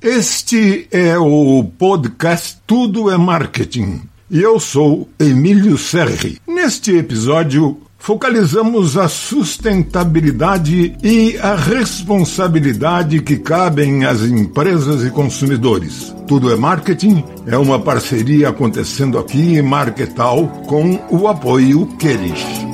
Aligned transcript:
Este 0.00 0.86
é 0.92 1.18
o 1.18 1.64
podcast 1.76 2.58
Tudo 2.64 3.10
é 3.10 3.16
Marketing 3.16 4.02
e 4.30 4.40
eu 4.40 4.60
sou 4.60 5.08
Emílio 5.18 5.76
Serri. 5.76 6.38
Neste 6.46 6.96
episódio, 6.96 7.78
focalizamos 7.98 8.96
a 8.96 9.08
sustentabilidade 9.08 10.96
e 11.02 11.36
a 11.38 11.56
responsabilidade 11.56 13.20
que 13.22 13.38
cabem 13.38 14.04
às 14.04 14.22
empresas 14.22 15.04
e 15.04 15.10
consumidores. 15.10 16.14
Tudo 16.28 16.52
é 16.52 16.56
Marketing 16.56 17.24
é 17.44 17.58
uma 17.58 17.80
parceria 17.80 18.50
acontecendo 18.50 19.18
aqui 19.18 19.56
em 19.56 19.62
Marketal 19.62 20.46
com 20.68 20.96
o 21.10 21.26
apoio 21.26 21.86
Queris. 21.98 22.67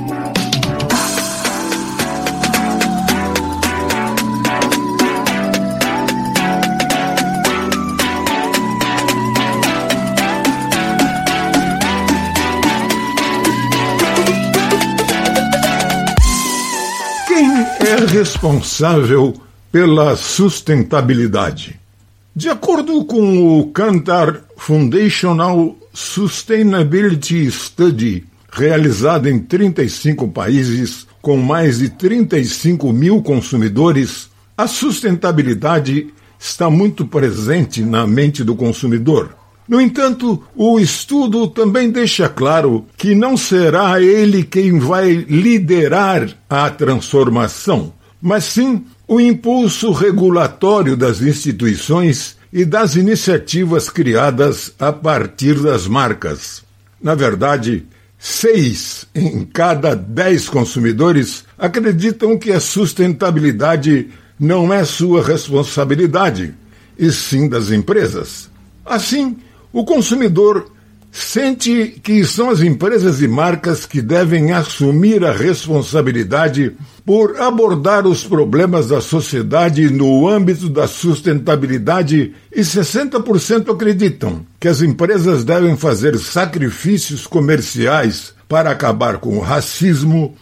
Responsável 18.14 19.34
pela 19.72 20.14
sustentabilidade? 20.14 21.80
De 22.34 22.48
acordo 22.48 23.04
com 23.04 23.58
o 23.58 23.72
Kantar 23.72 24.40
Foundational 24.56 25.76
Sustainability 25.92 27.50
Study, 27.50 28.24
realizado 28.52 29.28
em 29.28 29.40
35 29.40 30.28
países 30.28 31.08
com 31.20 31.36
mais 31.36 31.80
de 31.80 31.88
35 31.88 32.92
mil 32.92 33.20
consumidores, 33.20 34.28
a 34.56 34.68
sustentabilidade 34.68 36.06
está 36.38 36.70
muito 36.70 37.04
presente 37.04 37.82
na 37.82 38.06
mente 38.06 38.44
do 38.44 38.54
consumidor. 38.54 39.34
No 39.68 39.80
entanto, 39.80 40.40
o 40.54 40.78
estudo 40.78 41.48
também 41.48 41.90
deixa 41.90 42.28
claro 42.28 42.86
que 42.96 43.12
não 43.12 43.36
será 43.36 44.00
ele 44.00 44.44
quem 44.44 44.78
vai 44.78 45.14
liderar 45.28 46.28
a 46.48 46.70
transformação, 46.70 47.92
mas 48.24 48.44
sim 48.44 48.86
o 49.06 49.20
impulso 49.20 49.92
regulatório 49.92 50.96
das 50.96 51.20
instituições 51.20 52.38
e 52.50 52.64
das 52.64 52.96
iniciativas 52.96 53.90
criadas 53.90 54.72
a 54.78 54.90
partir 54.90 55.60
das 55.60 55.86
marcas. 55.86 56.62
Na 57.02 57.14
verdade, 57.14 57.84
seis 58.18 59.06
em 59.14 59.44
cada 59.44 59.94
dez 59.94 60.48
consumidores 60.48 61.44
acreditam 61.58 62.38
que 62.38 62.50
a 62.50 62.60
sustentabilidade 62.60 64.08
não 64.40 64.72
é 64.72 64.86
sua 64.86 65.22
responsabilidade, 65.22 66.54
e 66.98 67.12
sim 67.12 67.46
das 67.46 67.70
empresas. 67.70 68.48
Assim, 68.86 69.36
o 69.70 69.84
consumidor 69.84 70.72
sente 71.14 72.00
que 72.02 72.24
são 72.24 72.50
as 72.50 72.60
empresas 72.60 73.22
e 73.22 73.28
marcas 73.28 73.86
que 73.86 74.02
devem 74.02 74.50
assumir 74.50 75.24
a 75.24 75.30
responsabilidade 75.30 76.72
por 77.06 77.40
abordar 77.40 78.04
os 78.04 78.24
problemas 78.24 78.88
da 78.88 79.00
sociedade 79.00 79.88
no 79.90 80.26
âmbito 80.26 80.68
da 80.68 80.88
sustentabilidade 80.88 82.34
e 82.50 82.60
60% 82.62 83.72
acreditam 83.72 84.44
que 84.58 84.66
as 84.66 84.82
empresas 84.82 85.44
devem 85.44 85.76
fazer 85.76 86.18
sacrifícios 86.18 87.28
comerciais 87.28 88.34
para 88.48 88.72
acabar 88.72 89.18
com 89.18 89.38
o 89.38 89.40
racismo, 89.40 90.34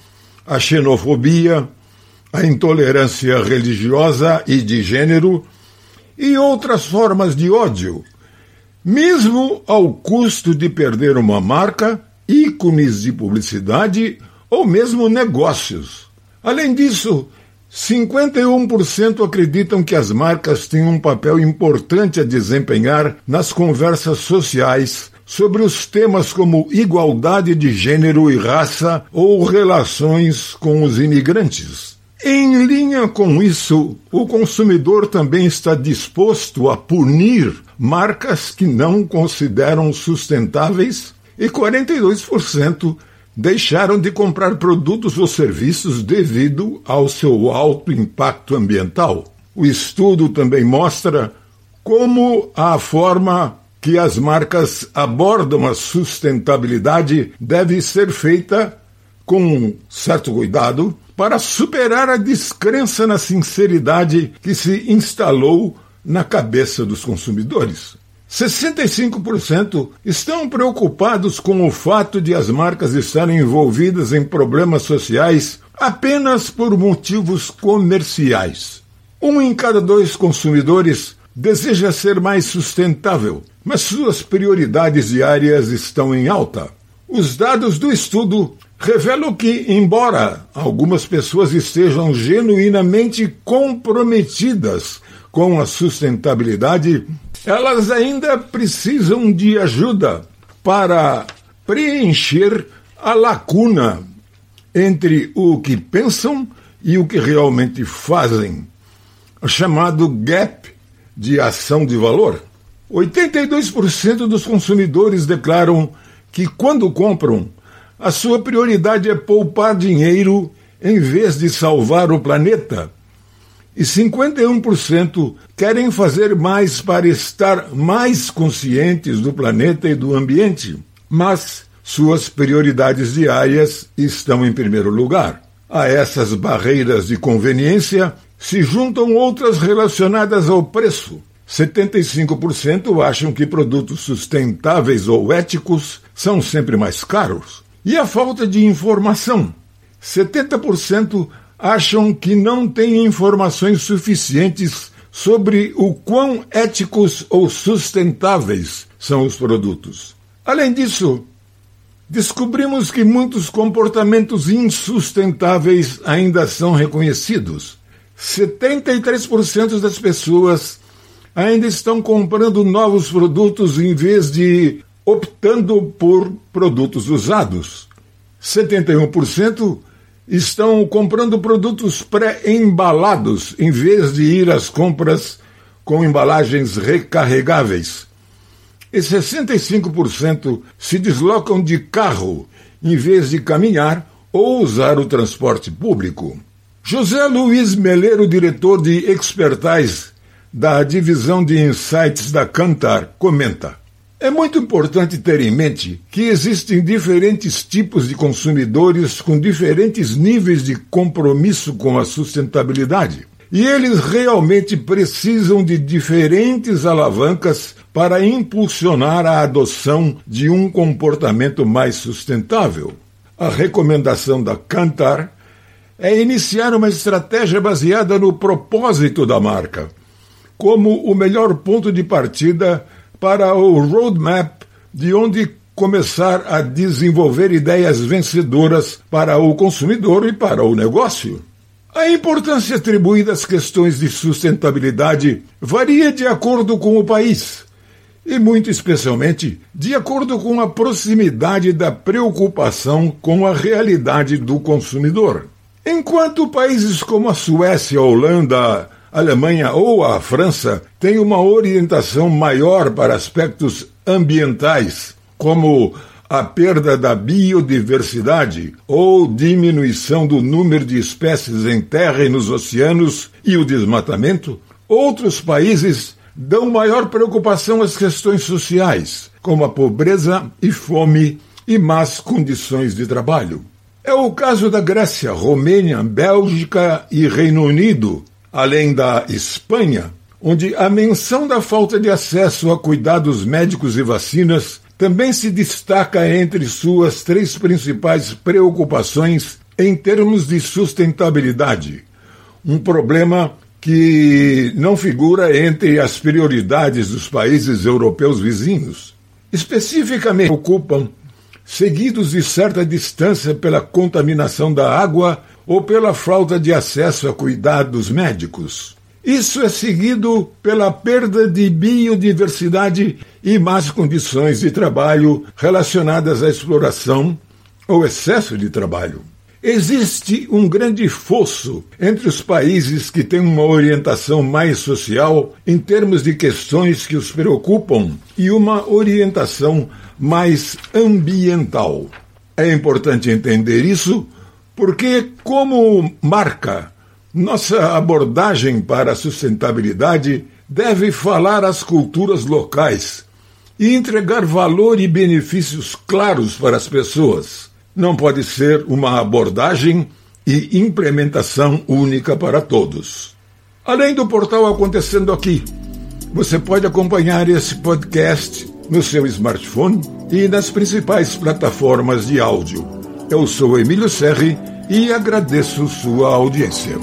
a 0.46 0.58
xenofobia, 0.58 1.68
a 2.32 2.46
intolerância 2.46 3.44
religiosa 3.44 4.42
e 4.46 4.62
de 4.62 4.82
gênero 4.82 5.44
e 6.16 6.38
outras 6.38 6.86
formas 6.86 7.36
de 7.36 7.50
ódio 7.50 8.02
mesmo 8.84 9.62
ao 9.66 9.92
custo 9.92 10.55
de 10.55 10.69
perder 10.69 11.16
uma 11.16 11.41
marca, 11.41 12.00
ícones 12.28 13.02
de 13.02 13.12
publicidade 13.12 14.19
ou 14.50 14.67
mesmo 14.67 15.08
negócios. 15.08 16.06
Além 16.42 16.74
disso, 16.74 17.29
51% 17.73 19.24
acreditam 19.24 19.83
que 19.83 19.95
as 19.95 20.11
marcas 20.11 20.67
têm 20.67 20.83
um 20.83 20.98
papel 20.98 21.39
importante 21.39 22.20
a 22.20 22.24
desempenhar 22.24 23.17
nas 23.27 23.52
conversas 23.52 24.18
sociais 24.18 25.11
sobre 25.24 25.62
os 25.62 25.86
temas 25.86 26.33
como 26.33 26.68
igualdade 26.70 27.55
de 27.55 27.73
gênero 27.73 28.30
e 28.30 28.36
raça 28.36 29.05
ou 29.11 29.42
relações 29.45 30.55
com 30.55 30.83
os 30.83 30.98
imigrantes. 30.98 31.96
Em 32.24 32.66
linha 32.66 33.08
com 33.08 33.42
isso, 33.42 33.96
o 34.10 34.27
consumidor 34.28 35.08
também 35.08 35.44
está 35.44 35.74
disposto 35.74 36.70
a 36.70 36.77
punir 36.77 37.52
marcas 37.77 38.52
que 38.52 38.64
não 38.64 39.05
consideram 39.05 39.92
sustentáveis 39.92 41.12
e 41.36 41.48
42% 41.48 42.96
deixaram 43.36 43.98
de 43.98 44.12
comprar 44.12 44.55
produtos 44.55 45.18
ou 45.18 45.27
serviços 45.27 46.00
devido 46.02 46.80
ao 46.84 47.08
seu 47.08 47.50
alto 47.50 47.90
impacto 47.90 48.55
ambiental. 48.55 49.24
O 49.52 49.66
estudo 49.66 50.28
também 50.28 50.62
mostra 50.62 51.32
como 51.82 52.52
a 52.55 52.78
forma 52.78 53.58
que 53.80 53.98
as 53.98 54.16
marcas 54.16 54.88
abordam 54.94 55.66
a 55.66 55.74
sustentabilidade 55.74 57.32
deve 57.40 57.82
ser 57.82 58.12
feita 58.12 58.78
com 59.24 59.74
certo 59.88 60.33
cuidado 60.33 60.96
para 61.16 61.38
superar 61.38 62.08
a 62.08 62.16
descrença 62.16 63.06
na 63.06 63.18
sinceridade 63.18 64.33
que 64.42 64.55
se 64.55 64.90
instalou 64.90 65.77
na 66.05 66.24
cabeça 66.24 66.84
dos 66.84 67.05
consumidores. 67.05 67.96
65% 68.30 69.90
estão 70.05 70.48
preocupados 70.48 71.38
com 71.38 71.66
o 71.66 71.70
fato 71.70 72.20
de 72.20 72.34
as 72.34 72.48
marcas 72.48 72.94
estarem 72.94 73.38
envolvidas 73.38 74.12
em 74.12 74.24
problemas 74.24 74.82
sociais 74.82 75.61
apenas 75.74 76.48
por 76.48 76.77
motivos 76.78 77.50
comerciais. 77.50 78.82
Um 79.20 79.40
em 79.40 79.55
cada 79.55 79.80
dois 79.80 80.16
consumidores 80.16 81.14
deseja 81.36 81.92
ser 81.92 82.20
mais 82.20 82.46
sustentável, 82.46 83.42
mas 83.62 83.82
suas 83.82 84.22
prioridades 84.22 85.08
diárias 85.08 85.68
estão 85.68 86.14
em 86.14 86.27
alta. 86.27 86.70
Os 87.06 87.36
dados 87.36 87.78
do 87.78 87.92
estudo 87.92 88.56
revelam 88.82 89.32
que, 89.32 89.66
embora 89.68 90.44
algumas 90.52 91.06
pessoas 91.06 91.52
estejam 91.52 92.12
genuinamente 92.12 93.32
comprometidas 93.44 95.00
com 95.30 95.60
a 95.60 95.66
sustentabilidade, 95.66 97.06
elas 97.46 97.90
ainda 97.90 98.36
precisam 98.36 99.32
de 99.32 99.56
ajuda 99.56 100.22
para 100.64 101.26
preencher 101.64 102.66
a 103.00 103.14
lacuna 103.14 104.02
entre 104.74 105.30
o 105.34 105.60
que 105.60 105.76
pensam 105.76 106.46
e 106.82 106.98
o 106.98 107.06
que 107.06 107.20
realmente 107.20 107.84
fazem, 107.84 108.66
chamado 109.46 110.08
gap 110.08 110.68
de 111.16 111.40
ação 111.40 111.86
de 111.86 111.96
valor. 111.96 112.42
82% 112.90 114.26
dos 114.26 114.44
consumidores 114.44 115.24
declaram 115.24 115.90
que, 116.32 116.46
quando 116.46 116.90
compram, 116.90 117.48
a 118.02 118.11
sua 118.11 118.42
prioridade 118.42 119.08
é 119.08 119.14
poupar 119.14 119.77
dinheiro 119.77 120.51
em 120.83 120.98
vez 120.98 121.39
de 121.39 121.48
salvar 121.48 122.11
o 122.11 122.18
planeta 122.18 122.90
e 123.77 123.85
51% 123.85 125.35
querem 125.57 125.90
fazer 125.90 126.35
mais 126.35 126.80
para 126.80 127.08
estar 127.08 127.74
mais 127.74 128.29
conscientes 128.29 129.20
do 129.20 129.32
planeta 129.32 129.88
e 129.88 129.94
do 129.94 130.14
ambiente, 130.14 130.79
mas 131.08 131.64
suas 131.82 132.29
prioridades 132.29 133.14
diárias 133.14 133.88
estão 133.96 134.44
em 134.44 134.52
primeiro 134.52 134.91
lugar. 134.91 135.43
A 135.70 135.88
essas 135.88 136.35
barreiras 136.35 137.06
de 137.06 137.17
conveniência 137.17 138.12
se 138.38 138.62
juntam 138.62 139.14
outras 139.14 139.58
relacionadas 139.58 140.50
ao 140.50 140.62
preço. 140.62 141.23
75% 141.49 143.03
acham 143.03 143.32
que 143.32 143.47
produtos 143.47 144.00
sustentáveis 144.00 145.09
ou 145.09 145.32
éticos 145.32 146.00
são 146.15 146.43
sempre 146.43 146.76
mais 146.76 147.05
caros. 147.05 147.62
E 147.84 147.96
a 147.96 148.06
falta 148.06 148.46
de 148.46 148.64
informação. 148.64 149.55
70% 150.02 151.29
acham 151.58 152.12
que 152.12 152.34
não 152.34 152.67
têm 152.67 153.05
informações 153.05 153.82
suficientes 153.82 154.90
sobre 155.11 155.73
o 155.76 155.93
quão 155.93 156.44
éticos 156.50 157.26
ou 157.29 157.49
sustentáveis 157.49 158.87
são 158.99 159.26
os 159.26 159.37
produtos. 159.37 160.17
Além 160.44 160.73
disso, 160.73 161.25
descobrimos 162.08 162.90
que 162.90 163.05
muitos 163.05 163.50
comportamentos 163.50 164.49
insustentáveis 164.49 166.00
ainda 166.05 166.46
são 166.46 166.73
reconhecidos. 166.73 167.78
73% 168.19 169.81
das 169.81 169.99
pessoas 169.99 170.81
ainda 171.35 171.67
estão 171.67 172.00
comprando 172.00 172.64
novos 172.64 173.11
produtos 173.11 173.78
em 173.78 173.94
vez 173.94 174.31
de 174.31 174.85
optando 175.04 175.82
por 175.99 176.32
produtos 176.52 177.08
usados. 177.08 177.88
71% 178.43 179.78
estão 180.26 180.87
comprando 180.87 181.38
produtos 181.38 182.02
pré-embalados 182.02 183.54
em 183.58 183.70
vez 183.70 184.14
de 184.14 184.22
ir 184.22 184.50
às 184.50 184.69
compras 184.69 185.38
com 185.84 186.04
embalagens 186.04 186.76
recarregáveis. 186.76 188.06
E 188.93 188.99
65% 188.99 190.60
se 190.78 190.99
deslocam 190.99 191.62
de 191.62 191.78
carro 191.78 192.49
em 192.82 192.96
vez 192.96 193.31
de 193.31 193.40
caminhar 193.40 194.08
ou 194.32 194.62
usar 194.62 194.99
o 194.99 195.06
transporte 195.06 195.70
público. 195.70 196.38
José 196.82 197.26
Luiz 197.26 197.75
Meleiro, 197.75 198.26
diretor 198.26 198.82
de 198.82 199.10
Expertise 199.10 200.12
da 200.52 200.82
divisão 200.82 201.44
de 201.44 201.58
Insights 201.58 202.32
da 202.32 202.44
Cantar, 202.44 203.14
comenta: 203.19 203.81
É 204.23 204.31
muito 204.31 204.57
importante 204.57 205.19
ter 205.19 205.41
em 205.41 205.51
mente 205.51 206.01
que 206.09 206.29
existem 206.29 206.81
diferentes 206.81 207.65
tipos 207.65 208.09
de 208.09 208.15
consumidores 208.15 209.21
com 209.21 209.37
diferentes 209.37 210.15
níveis 210.15 210.63
de 210.63 210.77
compromisso 210.77 211.75
com 211.75 211.99
a 211.99 212.05
sustentabilidade. 212.05 213.27
E 213.51 213.67
eles 213.67 213.99
realmente 213.99 214.77
precisam 214.77 215.65
de 215.65 215.77
diferentes 215.77 216.87
alavancas 216.87 217.75
para 217.93 218.25
impulsionar 218.25 219.27
a 219.27 219.41
adoção 219.41 220.17
de 220.25 220.49
um 220.49 220.71
comportamento 220.71 221.67
mais 221.67 221.97
sustentável. 221.97 222.93
A 223.37 223.49
recomendação 223.49 224.41
da 224.41 224.55
Cantar 224.55 225.37
é 225.99 226.17
iniciar 226.23 226.73
uma 226.75 226.89
estratégia 226.89 227.61
baseada 227.61 228.21
no 228.21 228.33
propósito 228.33 229.27
da 229.27 229.41
marca, 229.41 229.89
como 230.57 231.11
o 231.11 231.13
melhor 231.13 231.57
ponto 231.57 231.91
de 231.91 232.05
partida 232.05 232.87
para 233.23 233.55
o 233.55 233.79
roadmap 233.79 234.65
de 234.93 235.15
onde 235.15 235.49
começar 235.77 236.45
a 236.49 236.61
desenvolver 236.61 237.53
ideias 237.53 238.01
vencedoras 238.01 238.99
para 239.09 239.39
o 239.39 239.55
consumidor 239.55 240.27
e 240.27 240.33
para 240.33 240.65
o 240.65 240.75
negócio. 240.75 241.41
A 241.95 242.11
importância 242.11 242.75
atribuída 242.75 243.31
às 243.31 243.45
questões 243.45 244.01
de 244.01 244.09
sustentabilidade 244.09 245.41
varia 245.61 246.11
de 246.11 246.27
acordo 246.27 246.77
com 246.77 246.99
o 246.99 247.05
país 247.05 247.65
e, 248.27 248.41
muito 248.41 248.69
especialmente, 248.69 249.61
de 249.73 249.95
acordo 249.95 250.37
com 250.41 250.61
a 250.61 250.69
proximidade 250.69 251.73
da 251.73 251.93
preocupação 251.93 253.15
com 253.23 253.47
a 253.47 253.55
realidade 253.55 254.37
do 254.37 254.59
consumidor. 254.59 255.47
Enquanto 255.87 256.49
países 256.49 257.05
como 257.05 257.29
a 257.29 257.35
Suécia, 257.35 258.01
a 258.01 258.03
Holanda, 258.03 258.91
a 259.12 259.19
Alemanha 259.19 259.73
ou 259.73 260.03
a 260.03 260.20
França 260.20 260.82
têm 260.99 261.19
uma 261.19 261.41
orientação 261.41 262.31
maior 262.31 262.91
para 262.91 263.14
aspectos 263.14 263.87
ambientais, 264.06 265.14
como 265.37 265.94
a 266.31 266.43
perda 266.43 266.97
da 266.97 267.14
biodiversidade 267.14 268.73
ou 268.88 269.29
diminuição 269.29 270.26
do 270.26 270.41
número 270.41 270.87
de 270.87 270.99
espécies 270.99 271.67
em 271.67 271.82
terra 271.82 272.25
e 272.25 272.31
nos 272.31 272.49
oceanos 272.49 273.31
e 273.44 273.59
o 273.59 273.67
desmatamento, 273.67 274.59
outros 274.88 275.43
países 275.43 276.17
dão 276.35 276.70
maior 276.70 277.11
preocupação 277.11 277.82
às 277.82 277.99
questões 277.99 278.44
sociais, 278.44 279.31
como 279.43 279.62
a 279.62 279.69
pobreza 279.69 280.50
e 280.62 280.73
fome 280.73 281.38
e 281.69 281.79
más 281.79 282.19
condições 282.19 282.94
de 282.94 283.06
trabalho. 283.06 283.62
É 284.03 284.14
o 284.14 284.32
caso 284.32 284.70
da 284.70 284.81
Grécia, 284.81 285.32
Romênia, 285.32 286.03
Bélgica 286.03 287.06
e 287.11 287.29
Reino 287.29 287.62
Unido, 287.62 288.25
além 288.52 288.93
da 288.93 289.25
Espanha, 289.28 290.12
onde 290.40 290.75
a 290.76 290.90
menção 290.90 291.49
da 291.49 291.60
falta 291.60 291.99
de 291.99 292.10
acesso 292.10 292.70
a 292.70 292.78
cuidados 292.78 293.44
médicos 293.44 293.96
e 293.96 294.02
vacinas 294.02 294.81
também 294.99 295.32
se 295.32 295.50
destaca 295.50 296.28
entre 296.28 296.66
suas 296.66 297.22
três 297.22 297.56
principais 297.56 298.34
preocupações 298.34 299.58
em 299.78 299.96
termos 299.96 300.49
de 300.49 300.60
sustentabilidade, 300.60 302.04
um 302.64 302.78
problema 302.78 303.54
que 303.81 304.72
não 304.76 304.96
figura 304.96 305.56
entre 305.56 305.99
as 305.99 306.19
prioridades 306.19 307.08
dos 307.08 307.28
países 307.28 307.84
europeus 307.84 308.38
vizinhos. 308.38 309.14
Especificamente 309.52 310.52
ocupam 310.52 311.08
seguidos 311.64 312.31
de 312.31 312.43
certa 312.43 312.87
distância 312.87 313.54
pela 313.54 313.81
contaminação 313.81 314.72
da 314.72 314.96
água 314.96 315.43
ou 315.67 315.82
pela 315.82 316.14
falta 316.14 316.59
de 316.59 316.73
acesso 316.73 317.29
a 317.29 317.32
cuidados 317.32 318.11
médicos. 318.11 318.97
Isso 319.25 319.62
é 319.62 319.69
seguido 319.69 320.50
pela 320.62 320.91
perda 320.91 321.49
de 321.49 321.70
biodiversidade 321.70 323.19
e 323.43 323.59
más 323.59 323.91
condições 323.91 324.61
de 324.61 324.70
trabalho 324.70 325.44
relacionadas 325.56 326.43
à 326.43 326.49
exploração 326.49 327.38
ou 327.87 328.05
excesso 328.05 328.59
de 328.59 328.69
trabalho. 328.69 329.23
Existe 329.62 330.49
um 330.50 330.69
grande 330.69 331.09
fosso 331.09 331.85
entre 332.00 332.26
os 332.26 332.43
países 332.43 333.11
que 333.11 333.23
têm 333.23 333.38
uma 333.38 333.62
orientação 333.62 334.43
mais 334.43 334.79
social 334.79 335.55
em 335.64 335.79
termos 335.79 336.25
de 336.25 336.35
questões 336.35 337.06
que 337.06 337.17
os 337.17 337.31
preocupam 337.31 338.11
e 338.37 338.50
uma 338.50 338.91
orientação 338.91 339.88
mais 340.19 340.76
ambiental. 340.93 342.11
É 342.56 342.73
importante 342.73 343.31
entender 343.31 343.85
isso 343.85 344.26
porque, 344.75 345.33
como 345.43 346.15
marca 346.23 346.93
nossa 347.35 347.97
abordagem 347.97 348.83
para 348.83 349.13
a 349.13 349.17
sustentabilidade 349.17 350.45
deve 350.69 351.11
falar 351.11 351.65
às 351.65 351.83
culturas 351.83 352.45
locais 352.45 353.25
e 353.79 353.95
entregar 353.95 354.45
valor 354.45 355.01
e 355.01 355.09
benefícios 355.09 355.97
claros 356.07 356.57
para 356.57 356.77
as 356.77 356.89
pessoas. 356.89 357.71
Não 357.97 358.15
pode 358.15 358.45
ser 358.45 358.85
uma 358.87 359.19
abordagem 359.19 360.09
e 360.47 360.79
implementação 360.79 361.83
única 361.89 362.37
para 362.37 362.61
todos. 362.61 363.35
Além 363.85 364.15
do 364.15 364.27
portal 364.27 364.67
Acontecendo 364.67 365.33
Aqui, 365.33 365.65
você 366.35 366.59
pode 366.59 366.87
acompanhar 366.87 367.49
esse 367.49 367.77
podcast 367.77 368.71
no 368.91 369.03
seu 369.03 369.27
smartphone 369.27 370.03
e 370.31 370.49
nas 370.49 370.71
principais 370.71 371.35
plataformas 371.35 372.27
de 372.27 372.41
áudio. 372.41 373.01
Eu 373.32 373.46
sou 373.46 373.79
Emílio 373.79 374.11
Serri 374.11 374.58
e 374.90 375.11
agradeço 375.11 375.88
sua 375.88 376.34
audiência. 376.34 376.99